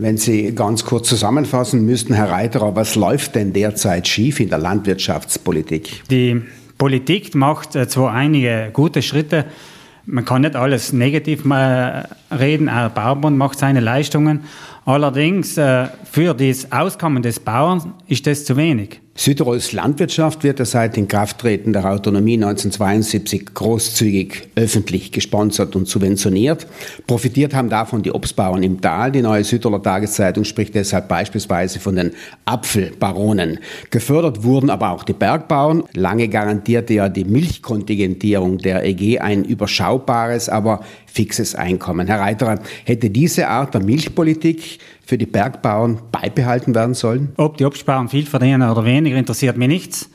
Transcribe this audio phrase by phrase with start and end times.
[0.00, 4.58] Wenn Sie ganz kurz zusammenfassen müssten, Herr Reiterer, was läuft denn derzeit schief in der
[4.58, 6.04] Landwirtschaftspolitik?
[6.08, 6.40] Die
[6.78, 9.46] Politik macht äh, zwar einige gute Schritte,
[10.06, 14.44] man kann nicht alles negativ äh, reden, auch Bauernbund macht seine Leistungen,
[14.84, 19.00] allerdings äh, für das Auskommen des Bauern ist das zu wenig.
[19.20, 26.68] Südtirols Landwirtschaft wird seit Inkrafttreten der Autonomie 1972 großzügig öffentlich gesponsert und subventioniert.
[27.08, 29.10] Profitiert haben davon die Obstbauern im Tal.
[29.10, 32.12] Die neue Südtiroler Tageszeitung spricht deshalb beispielsweise von den
[32.44, 33.58] Apfelbaronen.
[33.90, 35.82] Gefördert wurden aber auch die Bergbauern.
[35.94, 42.06] Lange garantierte ja die Milchkontingentierung der EG ein überschaubares, aber fixes Einkommen.
[42.06, 47.32] Herr Reiterer, hätte diese Art der Milchpolitik für die Bergbauern beibehalten werden sollen?
[47.38, 50.10] Ob die Obstbauern viel verdienen oder weniger, interessiert mich nichts.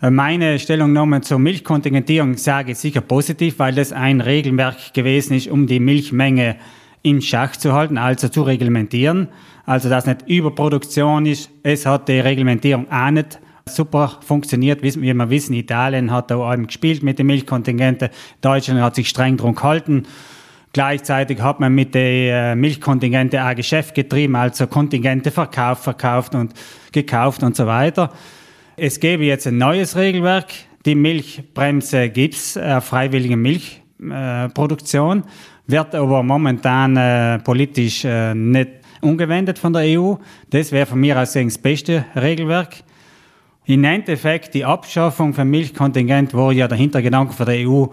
[0.00, 5.48] Äh, meine Stellungnahme zur Milchkontingentierung sage ich sicher positiv, weil das ein Regelwerk gewesen ist,
[5.48, 6.56] um die Milchmenge
[7.02, 9.28] in Schach zu halten, also zu reglementieren.
[9.66, 11.50] Also dass nicht Überproduktion ist.
[11.62, 14.82] Es hat die Reglementierung auch nicht super funktioniert.
[14.82, 18.08] Wie wir wissen, Italien hat da allem gespielt mit den Milchkontingenten.
[18.40, 20.04] Deutschland hat sich streng darum gehalten.
[20.72, 26.54] Gleichzeitig hat man mit den äh, Milchkontingenten auch Geschäft getrieben, also Kontingente verkauft, verkauft und
[26.92, 28.10] gekauft und so weiter.
[28.76, 30.46] Es gäbe jetzt ein neues Regelwerk.
[30.86, 35.22] Die Milchbremse gibt es, äh, freiwillige Milchproduktion, äh,
[35.66, 38.70] wird aber momentan äh, politisch äh, nicht
[39.02, 40.14] umgewendet von der EU.
[40.48, 42.82] Das wäre von mir aus das beste Regelwerk.
[43.66, 47.86] Im Endeffekt die Abschaffung von Milchkontingent war ja der Hintergedanke von der EU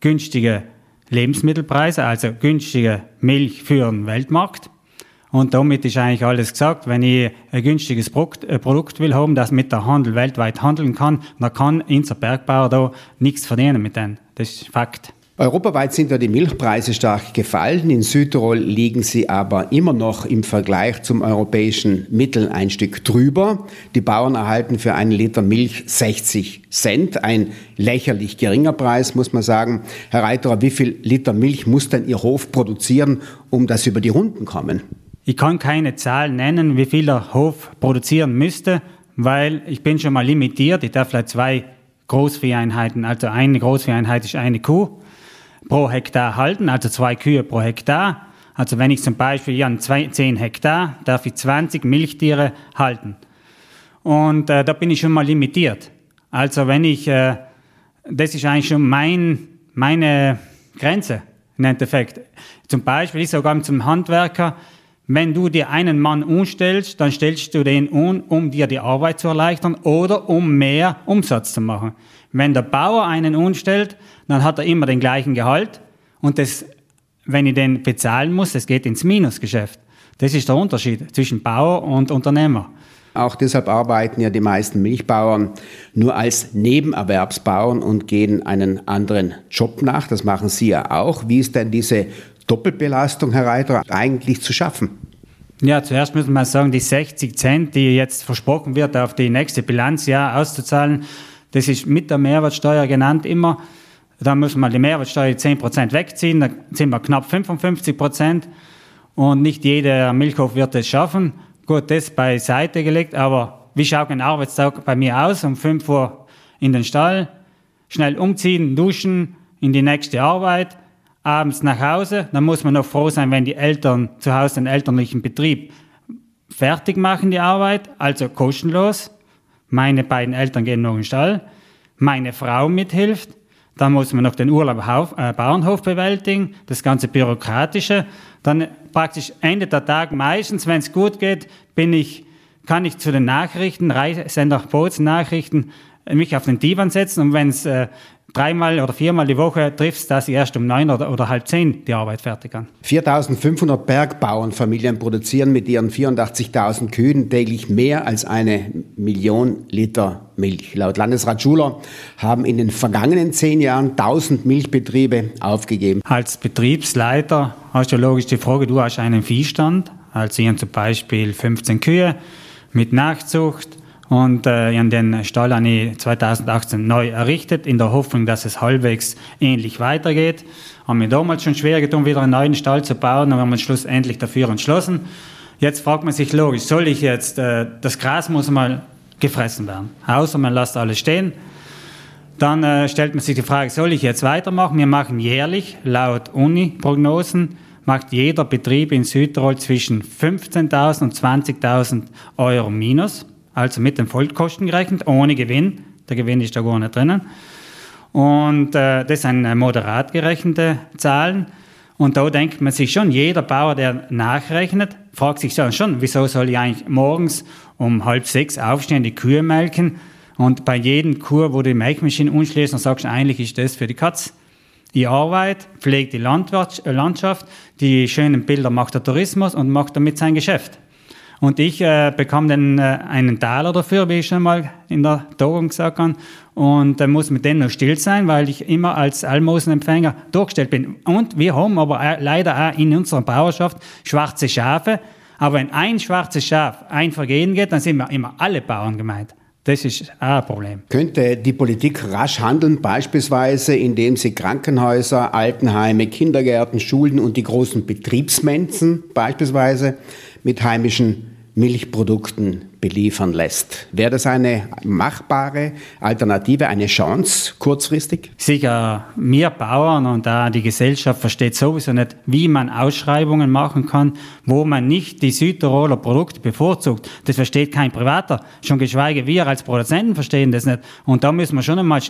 [0.00, 0.64] günstige
[1.10, 4.70] Lebensmittelpreise, also günstige Milch für den Weltmarkt.
[5.30, 6.86] Und damit ist eigentlich alles gesagt.
[6.86, 11.52] Wenn ich ein günstiges Produkt will haben, das mit der Handel weltweit handeln kann, dann
[11.52, 14.18] kann unser Bergbauer da nichts verdienen mit denen.
[14.36, 15.12] Das ist Fakt.
[15.40, 17.90] Europaweit sind ja die Milchpreise stark gefallen.
[17.90, 23.64] In Südtirol liegen sie aber immer noch im Vergleich zum europäischen Mittel ein Stück drüber.
[23.94, 27.22] Die Bauern erhalten für einen Liter Milch 60 Cent.
[27.22, 29.82] Ein lächerlich geringer Preis, muss man sagen.
[30.10, 34.08] Herr Reiterer, wie viel Liter Milch muss denn Ihr Hof produzieren, um das über die
[34.08, 34.82] Runden kommen?
[35.24, 38.82] Ich kann keine Zahl nennen, wie viel der Hof produzieren müsste,
[39.14, 40.82] weil ich bin schon mal limitiert.
[40.82, 41.64] Ich darf vielleicht zwei
[42.08, 44.98] Großvieheinheiten, also eine Großvieheinheit ist eine Kuh
[45.68, 48.26] pro Hektar halten, also zwei Kühe pro Hektar.
[48.54, 53.16] Also wenn ich zum Beispiel ja, 10 Hektar, darf ich 20 Milchtiere halten.
[54.02, 55.90] Und äh, da bin ich schon mal limitiert.
[56.30, 57.36] Also wenn ich, äh,
[58.10, 60.38] das ist eigentlich schon mein, meine
[60.78, 61.22] Grenze
[61.56, 62.20] im Endeffekt.
[62.66, 64.56] Zum Beispiel, ich sogar zum Handwerker,
[65.08, 69.18] wenn du dir einen Mann umstellst, dann stellst du den um, um dir die Arbeit
[69.18, 71.92] zu erleichtern oder um mehr Umsatz zu machen.
[72.30, 73.96] Wenn der Bauer einen umstellt,
[74.28, 75.80] dann hat er immer den gleichen Gehalt
[76.20, 76.66] und das,
[77.24, 79.80] wenn ich den bezahlen muss, das geht ins Minusgeschäft.
[80.18, 82.70] Das ist der Unterschied zwischen Bauer und Unternehmer.
[83.14, 85.52] Auch deshalb arbeiten ja die meisten Milchbauern
[85.94, 90.06] nur als Nebenerwerbsbauern und gehen einen anderen Job nach.
[90.06, 91.28] Das machen Sie ja auch.
[91.28, 92.06] Wie ist denn diese
[92.48, 94.98] Doppelbelastung, Herr Reiter, eigentlich zu schaffen?
[95.60, 99.62] Ja, zuerst müssen wir sagen, die 60 Cent, die jetzt versprochen wird, auf die nächste
[99.62, 101.04] Bilanzjahr auszuzahlen,
[101.52, 103.58] das ist mit der Mehrwertsteuer genannt immer.
[104.20, 108.42] Da müssen wir die Mehrwertsteuer 10% wegziehen, da sind wir knapp 55%.
[109.14, 111.32] Und nicht jeder Milchhof wird es schaffen.
[111.66, 115.44] Gut, das beiseite gelegt, aber wie schaut ein Arbeitstag bei mir aus?
[115.44, 116.26] Um 5 Uhr
[116.60, 117.28] in den Stall,
[117.88, 120.76] schnell umziehen, duschen, in die nächste Arbeit,
[121.22, 122.28] abends nach Hause.
[122.32, 125.72] Dann muss man noch froh sein, wenn die Eltern zu Hause den elterlichen Betrieb
[126.50, 129.10] fertig machen, die Arbeit, also kostenlos.
[129.68, 131.42] Meine beiden Eltern gehen noch in den Stall.
[131.96, 133.30] Meine Frau mithilft.
[133.76, 134.78] Dann muss man noch den Urlaub
[135.16, 138.06] äh, Bauernhof bewältigen, das ganze Bürokratische.
[138.42, 142.24] Dann praktisch Ende der Tag, meistens, wenn es gut geht, bin ich,
[142.68, 143.90] kann ich zu den Nachrichten,
[144.26, 144.62] Sender
[144.98, 145.70] Nachrichten,
[146.12, 147.88] mich auf den Divan setzen und wenn es äh,
[148.34, 151.86] dreimal oder viermal die Woche triffst, dass ich erst um neun oder, oder halb zehn
[151.86, 152.68] die Arbeit fertig kann.
[152.82, 160.74] 4500 Bergbauernfamilien produzieren mit ihren 84.000 Kühen täglich mehr als eine Million Liter Milch.
[160.74, 161.80] Laut Landesrat Schuler
[162.18, 166.02] haben in den vergangenen zehn Jahren 1000 Milchbetriebe aufgegeben.
[166.04, 171.32] Als Betriebsleiter hast du logisch die Frage, du hast einen Viehstand, also hier zum Beispiel
[171.32, 172.14] 15 Kühe
[172.72, 173.78] mit Nachzucht,
[174.08, 178.44] und äh, ich habe den Stall habe ich 2018 neu errichtet, in der Hoffnung, dass
[178.46, 180.44] es halbwegs ähnlich weitergeht.
[180.86, 183.60] Haben mir damals schon schwer getan, wieder einen neuen Stall zu bauen, aber haben uns
[183.60, 185.00] schlussendlich dafür entschlossen.
[185.60, 188.82] Jetzt fragt man sich logisch, soll ich jetzt, äh, das Gras muss mal
[189.20, 191.32] gefressen werden, außer man lässt alles stehen.
[192.38, 194.78] Dann äh, stellt man sich die Frage, soll ich jetzt weitermachen?
[194.78, 197.58] Wir machen jährlich, laut Uni-Prognosen,
[197.88, 202.02] macht jeder Betrieb in Südtirol zwischen 15.000 und 20.000
[202.36, 203.24] Euro minus,
[203.54, 205.80] also mit den Vollkosten gerechnet, ohne Gewinn.
[206.06, 207.22] Der Gewinn ist da gar nicht drinnen.
[208.12, 211.46] Und äh, das sind äh, moderat gerechnete Zahlen.
[211.96, 216.50] Und da denkt man sich schon, jeder Bauer, der nachrechnet, fragt sich schon, wieso soll
[216.50, 217.42] ich eigentlich morgens
[217.78, 219.96] um halb sechs aufstehen, die Kühe melken
[220.36, 223.86] und bei jedem Kur, wo die Melkmaschine umschließt, dann sagst du, eigentlich ist das für
[223.86, 224.34] die Katz.
[224.92, 227.46] Ich arbeite, pflege die äh, Landschaft,
[227.80, 230.78] die schönen Bilder macht der Tourismus und macht damit sein Geschäft.
[231.40, 235.26] Und ich äh, bekam dann äh, einen Taler dafür, wie ich schon mal in der
[235.36, 236.14] Tagung gesagt habe.
[236.54, 240.96] Und äh, muss mit denen noch still sein, weil ich immer als Almosenempfänger durchgestellt bin.
[241.04, 245.00] Und wir haben aber äh, leider auch in unserer Bauerschaft schwarze Schafe.
[245.38, 249.34] Aber wenn ein schwarzes Schaf ein Vergehen geht, dann sind wir immer alle Bauern gemeint.
[249.68, 250.82] Das ist auch ein Problem.
[250.88, 257.84] Könnte die Politik rasch handeln, beispielsweise indem sie Krankenhäuser, Altenheime, Kindergärten, Schulen und die großen
[257.84, 259.98] Betriebsmenzen beispielsweise
[260.42, 263.86] mit heimischen Milchprodukten beliefern lässt.
[263.92, 268.30] Wäre das eine machbare Alternative, eine Chance kurzfristig?
[268.36, 274.14] Sicher, wir Bauern und da die Gesellschaft versteht sowieso nicht, wie man Ausschreibungen machen kann,
[274.44, 277.08] wo man nicht die Südtiroler Produkte bevorzugt.
[277.26, 280.80] Das versteht kein Privater, schon geschweige wir als Produzenten verstehen das nicht.
[281.04, 282.00] Und da müssen wir schon einmal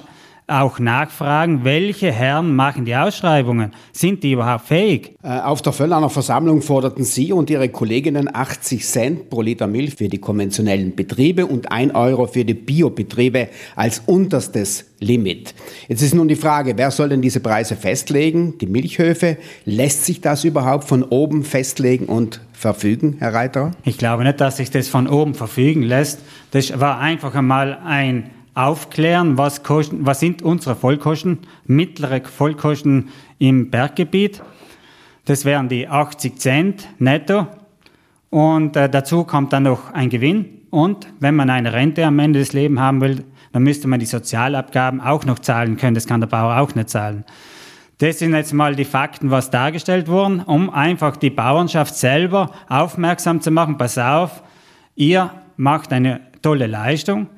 [0.49, 3.73] auch nachfragen, welche Herren machen die Ausschreibungen?
[3.93, 5.15] Sind die überhaupt fähig?
[5.23, 9.95] Äh, auf der Völlner Versammlung forderten Sie und Ihre Kolleginnen 80 Cent pro Liter Milch
[9.95, 15.55] für die konventionellen Betriebe und 1 Euro für die Biobetriebe als unterstes Limit.
[15.87, 18.59] Jetzt ist nun die Frage, wer soll denn diese Preise festlegen?
[18.59, 19.37] Die Milchhöfe?
[19.65, 23.71] Lässt sich das überhaupt von oben festlegen und verfügen, Herr Reiter?
[23.85, 26.21] Ich glaube nicht, dass sich das von oben verfügen lässt.
[26.51, 33.09] Das war einfach einmal ein aufklären, was, kosten, was sind unsere Vollkosten, mittlere Vollkosten
[33.39, 34.43] im Berggebiet.
[35.27, 37.47] Das wären die 80 Cent netto.
[38.31, 40.47] Und äh, dazu kommt dann noch ein Gewinn.
[40.71, 44.07] Und wenn man eine Rente am Ende des Lebens haben will, dann müsste man die
[44.07, 45.95] Sozialabgaben auch noch zahlen können.
[45.95, 47.25] Das kann der Bauer auch nicht zahlen.
[47.99, 53.41] Das sind jetzt mal die Fakten, was dargestellt wurden, um einfach die Bauernschaft selber aufmerksam
[53.41, 53.79] zu machen.
[53.79, 54.43] Pass auf,
[54.95, 57.29] ihr macht eine tolle Leistung,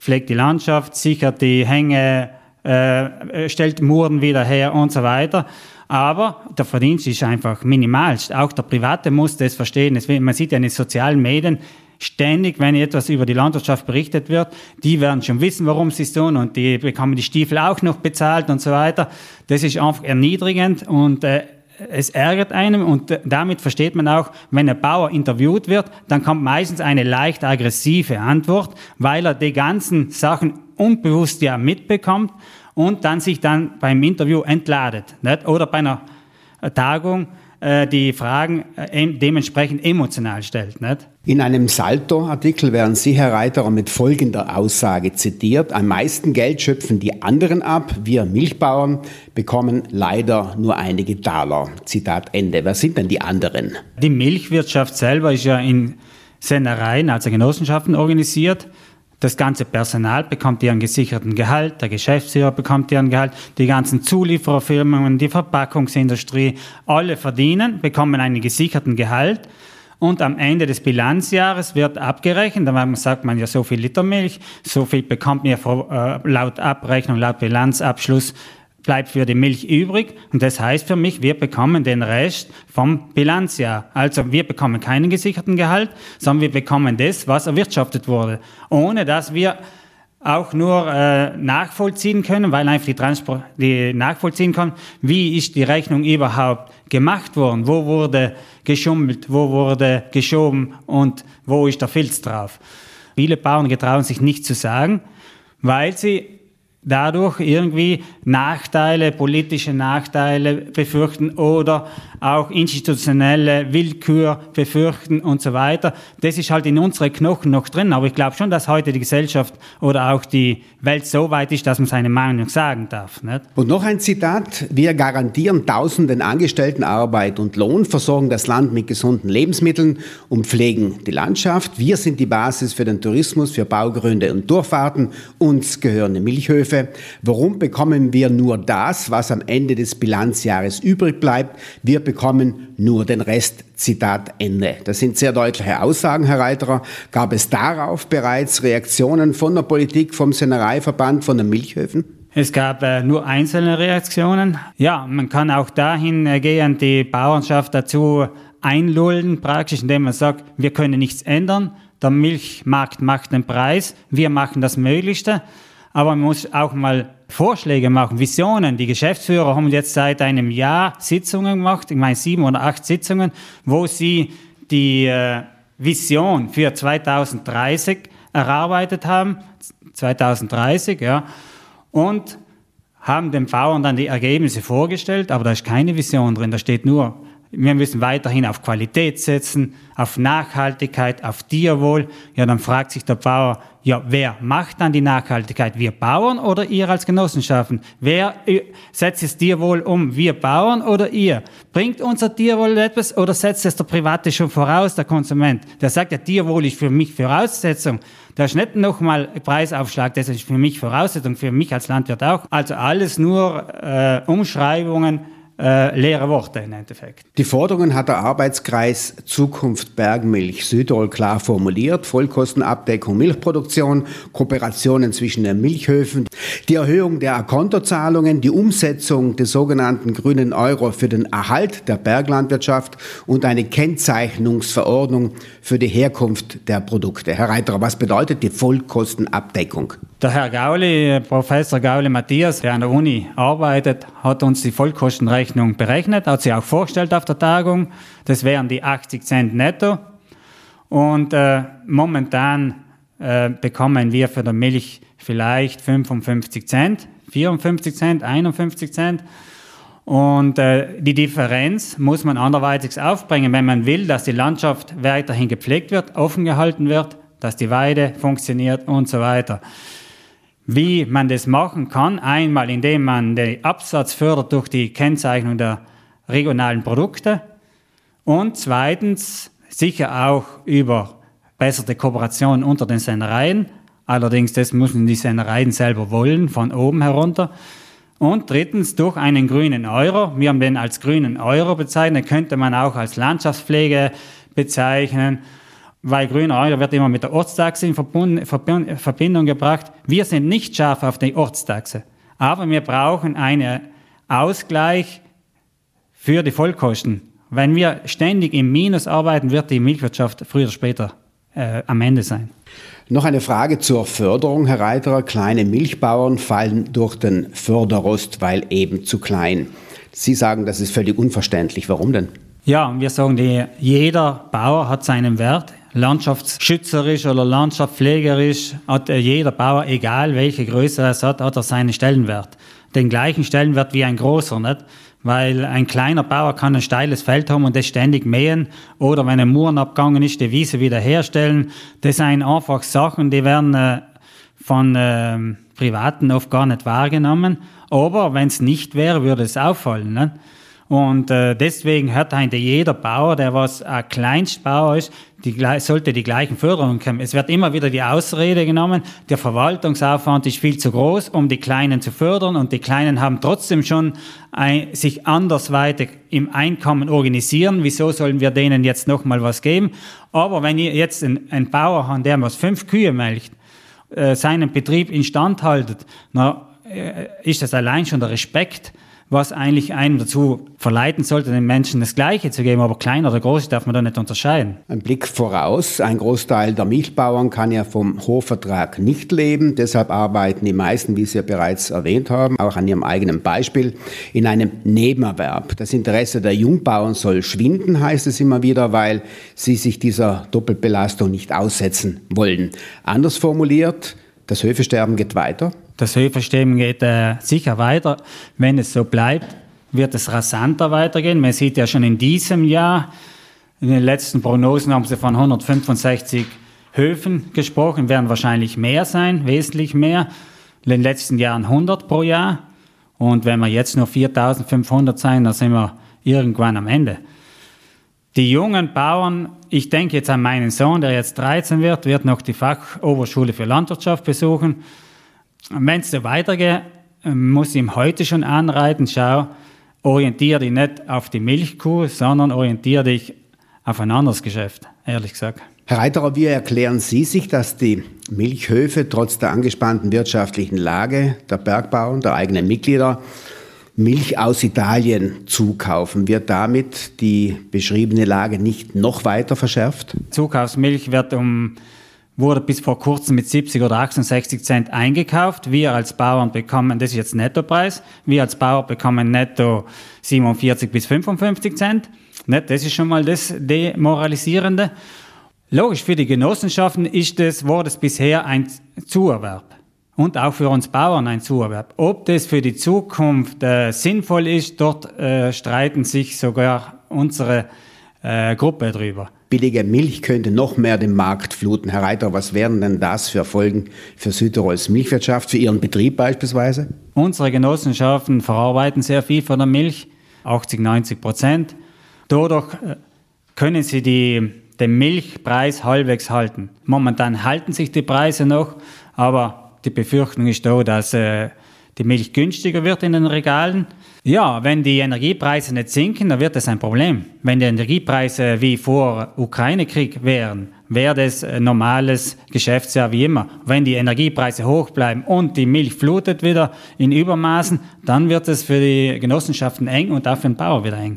[0.00, 2.30] pflegt die Landschaft, sichert die Hänge,
[2.62, 5.46] äh, stellt Muren wieder her und so weiter.
[5.88, 8.34] Aber der Verdienst ist einfach minimalst.
[8.34, 9.98] Auch der Private muss das verstehen.
[10.22, 11.58] Man sieht ja in den sozialen Medien
[11.98, 14.48] ständig, wenn etwas über die Landwirtschaft berichtet wird,
[14.82, 17.96] die werden schon wissen, warum sie es tun und die bekommen die Stiefel auch noch
[17.96, 19.10] bezahlt und so weiter.
[19.46, 21.44] Das ist einfach erniedrigend und äh,
[21.90, 26.42] es ärgert einem und damit versteht man auch, wenn ein Bauer interviewt wird, dann kommt
[26.42, 32.32] meistens eine leicht aggressive Antwort, weil er die ganzen Sachen unbewusst ja mitbekommt
[32.74, 35.16] und dann sich dann beim Interview entladet.
[35.22, 35.46] Nicht?
[35.46, 36.02] Oder bei einer
[36.74, 37.28] Tagung
[37.60, 40.80] äh, die Fragen äh, dementsprechend emotional stellt.
[40.80, 41.08] Nicht?
[41.28, 45.72] In einem Salto-Artikel werden Sie, Herr Reiterer, mit folgender Aussage zitiert.
[45.72, 47.92] Am meisten Geld schöpfen die anderen ab.
[48.04, 49.00] Wir Milchbauern
[49.34, 51.68] bekommen leider nur einige Taler.
[51.84, 52.64] Zitat Ende.
[52.64, 53.72] Wer sind denn die anderen?
[54.00, 55.94] Die Milchwirtschaft selber ist ja in
[56.38, 58.68] Sennereien, also Genossenschaften organisiert.
[59.18, 65.18] Das ganze Personal bekommt ihren gesicherten Gehalt, der Geschäftsführer bekommt ihren Gehalt, die ganzen Zuliefererfirmen,
[65.18, 66.54] die Verpackungsindustrie,
[66.86, 69.48] alle verdienen, bekommen einen gesicherten Gehalt.
[69.98, 74.40] Und am Ende des Bilanzjahres wird abgerechnet, dann sagt man ja so viel Liter Milch,
[74.62, 78.34] so viel bekommt mir äh, laut Abrechnung, laut Bilanzabschluss
[78.86, 80.14] bleibt für die Milch übrig.
[80.32, 83.90] Und das heißt für mich, wir bekommen den Rest vom Bilanzjahr.
[83.92, 88.38] Also wir bekommen keinen gesicherten Gehalt, sondern wir bekommen das, was erwirtschaftet wurde.
[88.70, 89.58] Ohne dass wir
[90.20, 95.62] auch nur äh, nachvollziehen können, weil einfach die, Transport, die nachvollziehen können, wie ist die
[95.62, 98.34] Rechnung überhaupt gemacht worden, wo wurde
[98.66, 102.60] geschummelt, wo wurde geschoben und wo ist der Filz drauf.
[103.14, 105.00] Viele Bauern getrauen sich nicht zu sagen,
[105.62, 106.35] weil sie
[106.86, 111.88] dadurch irgendwie Nachteile, politische Nachteile befürchten oder
[112.20, 115.92] auch institutionelle Willkür befürchten und so weiter.
[116.20, 117.92] Das ist halt in unseren Knochen noch drin.
[117.92, 121.66] Aber ich glaube schon, dass heute die Gesellschaft oder auch die Welt so weit ist,
[121.66, 123.22] dass man seine Meinung sagen darf.
[123.22, 123.42] Nicht?
[123.56, 124.66] Und noch ein Zitat.
[124.70, 131.00] Wir garantieren tausenden Angestellten Arbeit und Lohn, versorgen das Land mit gesunden Lebensmitteln und pflegen
[131.04, 131.78] die Landschaft.
[131.78, 135.10] Wir sind die Basis für den Tourismus, für Baugründe und Durchfahrten.
[135.38, 136.92] Uns gehören die Milchhöfe Hilfe.
[137.22, 141.58] Warum bekommen wir nur das, was am Ende des Bilanzjahres übrig bleibt?
[141.82, 143.64] Wir bekommen nur den Rest.
[143.76, 144.76] Zitat Ende.
[144.84, 146.80] Das sind sehr deutliche Aussagen, Herr Reiterer.
[147.10, 152.04] Gab es darauf bereits Reaktionen von der Politik, vom Sennereiverband, von den Milchhöfen?
[152.34, 154.56] Es gab äh, nur einzelne Reaktionen.
[154.78, 158.26] Ja, man kann auch dahingehend die Bauernschaft dazu
[158.62, 161.72] einlullen, praktisch, indem man sagt, wir können nichts ändern.
[162.00, 165.42] Der Milchmarkt macht den Preis, wir machen das Möglichste.
[165.96, 168.76] Aber man muss auch mal Vorschläge machen, Visionen.
[168.76, 173.32] Die Geschäftsführer haben jetzt seit einem Jahr Sitzungen gemacht, ich meine sieben oder acht Sitzungen,
[173.64, 174.32] wo sie
[174.70, 175.42] die äh,
[175.78, 179.38] Vision für 2030 erarbeitet haben.
[179.94, 181.24] 2030, ja
[181.96, 182.38] und
[183.00, 186.84] haben den Bauern dann die Ergebnisse vorgestellt, aber da ist keine Vision drin, da steht
[186.84, 187.14] nur,
[187.56, 192.08] wir müssen weiterhin auf Qualität setzen, auf Nachhaltigkeit, auf Tierwohl.
[192.34, 195.78] Ja, dann fragt sich der Bauer, ja, wer macht dann die Nachhaltigkeit?
[195.78, 197.80] Wir Bauern oder ihr als Genossenschaften?
[198.00, 198.34] Wer
[198.92, 200.16] setzt das Tierwohl um?
[200.16, 201.42] Wir Bauern oder ihr?
[201.72, 205.62] Bringt unser Tierwohl etwas oder setzt es der Private schon voraus, der Konsument?
[205.80, 208.00] Der sagt, ja, Tierwohl ist für mich Voraussetzung.
[208.34, 212.44] Da ist nicht nochmal Preisaufschlag, das ist für mich Voraussetzung, für mich als Landwirt auch.
[212.50, 215.20] Also alles nur äh, Umschreibungen,
[215.58, 217.26] äh, leere Worte im Endeffekt.
[217.38, 222.06] Die Forderungen hat der Arbeitskreis Zukunft Bergmilch Südtirol klar formuliert.
[222.06, 226.28] Vollkostenabdeckung Milchproduktion, Kooperationen zwischen den Milchhöfen,
[226.68, 232.98] die Erhöhung der Akontozahlungen, die Umsetzung des sogenannten grünen Euro für den Erhalt der Berglandwirtschaft
[233.26, 235.32] und eine Kennzeichnungsverordnung
[235.62, 237.34] für die Herkunft der Produkte.
[237.34, 239.94] Herr Reiterer, was bedeutet die Vollkostenabdeckung?
[240.22, 245.76] Der Herr Gauli, Professor Gauli Matthias, der an der Uni arbeitet, hat uns die Vollkostenrechnung
[245.76, 247.88] berechnet, hat sie auch vorgestellt auf der Tagung.
[248.24, 249.98] Das wären die 80 Cent netto.
[250.88, 252.76] Und äh, momentan
[253.18, 259.22] äh, bekommen wir für die Milch vielleicht 55 Cent, 54 Cent, 51 Cent.
[260.06, 265.48] Und äh, die Differenz muss man anderweitig aufbringen, wenn man will, dass die Landschaft weiterhin
[265.48, 269.60] gepflegt wird, offen gehalten wird, dass die Weide funktioniert und so weiter.
[270.66, 275.82] Wie man das machen kann, einmal indem man den Absatz fördert durch die Kennzeichnung der
[276.28, 277.42] regionalen Produkte
[278.24, 281.20] und zweitens sicher auch über
[281.58, 283.66] bessere Kooperation unter den Sennereien.
[284.06, 287.50] Allerdings, das müssen die Sennereien selber wollen, von oben herunter.
[288.18, 290.32] Und drittens durch einen grünen Euro.
[290.36, 294.10] Wir haben den als grünen Euro bezeichnet, könnte man auch als Landschaftspflege
[294.54, 295.40] bezeichnen
[296.08, 299.86] weil grüner Euro wird immer mit der Ortstaxe in Verbindung gebracht.
[300.06, 302.04] Wir sind nicht scharf auf die Ortstaxe,
[302.38, 303.80] aber wir brauchen einen
[304.28, 305.20] Ausgleich
[306.12, 307.22] für die Vollkosten.
[307.50, 311.12] Wenn wir ständig im Minus arbeiten, wird die Milchwirtschaft früher oder später
[311.54, 312.50] äh, am Ende sein.
[313.08, 315.22] Noch eine Frage zur Förderung, Herr Reiterer.
[315.22, 319.68] Kleine Milchbauern fallen durch den Förderrost, weil eben zu klein.
[320.12, 321.88] Sie sagen, das ist völlig unverständlich.
[321.88, 322.28] Warum denn?
[322.64, 329.86] Ja, wir sagen, die, jeder Bauer hat seinen Wert landschaftsschützerisch oder landschaftspflegerisch hat jeder Bauer,
[329.86, 332.58] egal welche Größe er hat, hat er seinen Stellenwert.
[332.94, 334.84] Den gleichen Stellenwert wie ein großer, nicht?
[335.22, 339.40] Weil ein kleiner Bauer kann ein steiles Feld haben und das ständig mähen oder wenn
[339.40, 341.72] ein Muren abgegangen ist, die Wiese wieder herstellen.
[342.02, 344.02] Das sind einfach Sachen, die werden äh,
[344.54, 345.38] von äh,
[345.76, 347.58] Privaten oft gar nicht wahrgenommen.
[347.90, 350.12] Aber wenn es nicht wäre, würde es auffallen.
[350.12, 350.30] Nicht?
[350.88, 355.12] Und äh, deswegen hat eigentlich jeder Bauer, der was ein Kleinstbauer ist,
[355.44, 357.20] die, sollte die gleichen Förderungen bekommen.
[357.20, 361.56] Es wird immer wieder die Ausrede genommen, der Verwaltungsaufwand ist viel zu groß, um die
[361.56, 364.12] Kleinen zu fördern und die Kleinen haben trotzdem schon
[364.52, 367.82] ein, sich andersweitig im Einkommen organisieren.
[367.82, 369.90] Wieso sollen wir denen jetzt nochmal was geben?
[370.30, 373.50] Aber wenn ihr jetzt einen, einen Bauer habt, der was fünf Kühe melkt,
[374.10, 378.92] äh, seinen Betrieb instand haltet, na, äh, ist das allein schon der Respekt,
[379.28, 382.80] was eigentlich einen dazu verleiten sollte, den Menschen das Gleiche zu geben.
[382.80, 384.76] Aber klein oder groß darf man da nicht unterscheiden.
[384.88, 386.00] Ein Blick voraus.
[386.00, 389.74] Ein Großteil der Milchbauern kann ja vom Hofvertrag nicht leben.
[389.74, 393.94] Deshalb arbeiten die meisten, wie Sie ja bereits erwähnt haben, auch an ihrem eigenen Beispiel,
[394.32, 395.76] in einem Nebenerwerb.
[395.76, 399.22] Das Interesse der Jungbauern soll schwinden, heißt es immer wieder, weil
[399.54, 402.70] sie sich dieser Doppelbelastung nicht aussetzen wollen.
[403.02, 404.16] Anders formuliert,
[404.46, 405.72] das Höfesterben geht weiter.
[405.96, 408.18] Das Höfesterben geht äh, sicher weiter.
[408.58, 409.56] Wenn es so bleibt,
[409.92, 411.40] wird es rasanter weitergehen.
[411.40, 413.12] Man sieht ja schon in diesem Jahr,
[413.80, 416.46] in den letzten Prognosen haben sie von 165
[416.92, 420.28] Höfen gesprochen, werden wahrscheinlich mehr sein, wesentlich mehr.
[420.84, 422.60] In den letzten Jahren 100 pro Jahr.
[423.18, 427.18] Und wenn wir jetzt nur 4500 sein, dann sind wir irgendwann am Ende.
[428.36, 432.42] Die jungen Bauern, ich denke jetzt an meinen Sohn, der jetzt 13 wird, wird noch
[432.42, 434.82] die Fachoberschule für Landwirtschaft besuchen.
[435.70, 436.82] Wenn es so weitergeht,
[437.24, 439.48] muss ich ihm heute schon anreiten, schau,
[440.02, 443.32] orientiere dich nicht auf die Milchkuh, sondern orientiere dich
[443.84, 445.62] auf ein anderes Geschäft, ehrlich gesagt.
[445.86, 451.58] Herr Reiterer, wie erklären Sie sich, dass die Milchhöfe trotz der angespannten wirtschaftlichen Lage der
[451.58, 453.22] Bergbauern, der eigenen Mitglieder,
[453.96, 456.28] Milch aus Italien zukaufen?
[456.28, 460.16] Wird damit die beschriebene Lage nicht noch weiter verschärft?
[460.30, 461.76] Zukaufsmilch wird um
[462.36, 465.70] wurde bis vor kurzem mit 70 oder 68 Cent eingekauft.
[465.70, 469.86] Wir als Bauern bekommen, das ist jetzt Nettopreis, wir als Bauer bekommen netto
[470.22, 472.10] 47 bis 55 Cent.
[472.46, 474.92] Das ist schon mal das Demoralisierende.
[475.70, 478.68] Logisch, für die Genossenschaften ist das, war das bisher ein
[479.06, 479.74] Zuerwerb.
[480.16, 481.92] Und auch für uns Bauern ein Zuerwerb.
[481.98, 487.66] Ob das für die Zukunft äh, sinnvoll ist, dort äh, streiten sich sogar unsere
[488.22, 489.28] äh, Gruppe drüber.
[489.50, 491.90] Billige Milch könnte noch mehr den Markt fluten.
[491.90, 496.88] Herr Reiter, was wären denn das für Folgen für Südtirols Milchwirtschaft, für Ihren Betrieb beispielsweise?
[497.14, 500.08] Unsere Genossenschaften verarbeiten sehr viel von der Milch,
[500.42, 501.76] 80, 90 Prozent.
[502.26, 502.96] Dadurch äh,
[503.54, 506.70] können sie die den Milchpreis halbwegs halten.
[506.84, 508.76] Momentan halten sich die Preise noch,
[509.14, 511.50] aber die Befürchtung ist da, dass äh,
[511.98, 513.86] die Milch günstiger wird in den Regalen.
[514.22, 517.24] Ja, wenn die Energiepreise nicht sinken, dann wird das ein Problem.
[517.42, 523.48] Wenn die Energiepreise wie vor Ukraine-Krieg wären, wäre das ein normales Geschäftsjahr wie immer.
[523.64, 528.64] Wenn die Energiepreise hoch bleiben und die Milch flutet wieder in Übermaßen, dann wird es
[528.64, 531.14] für die Genossenschaften eng und auch für den Bauer wieder eng.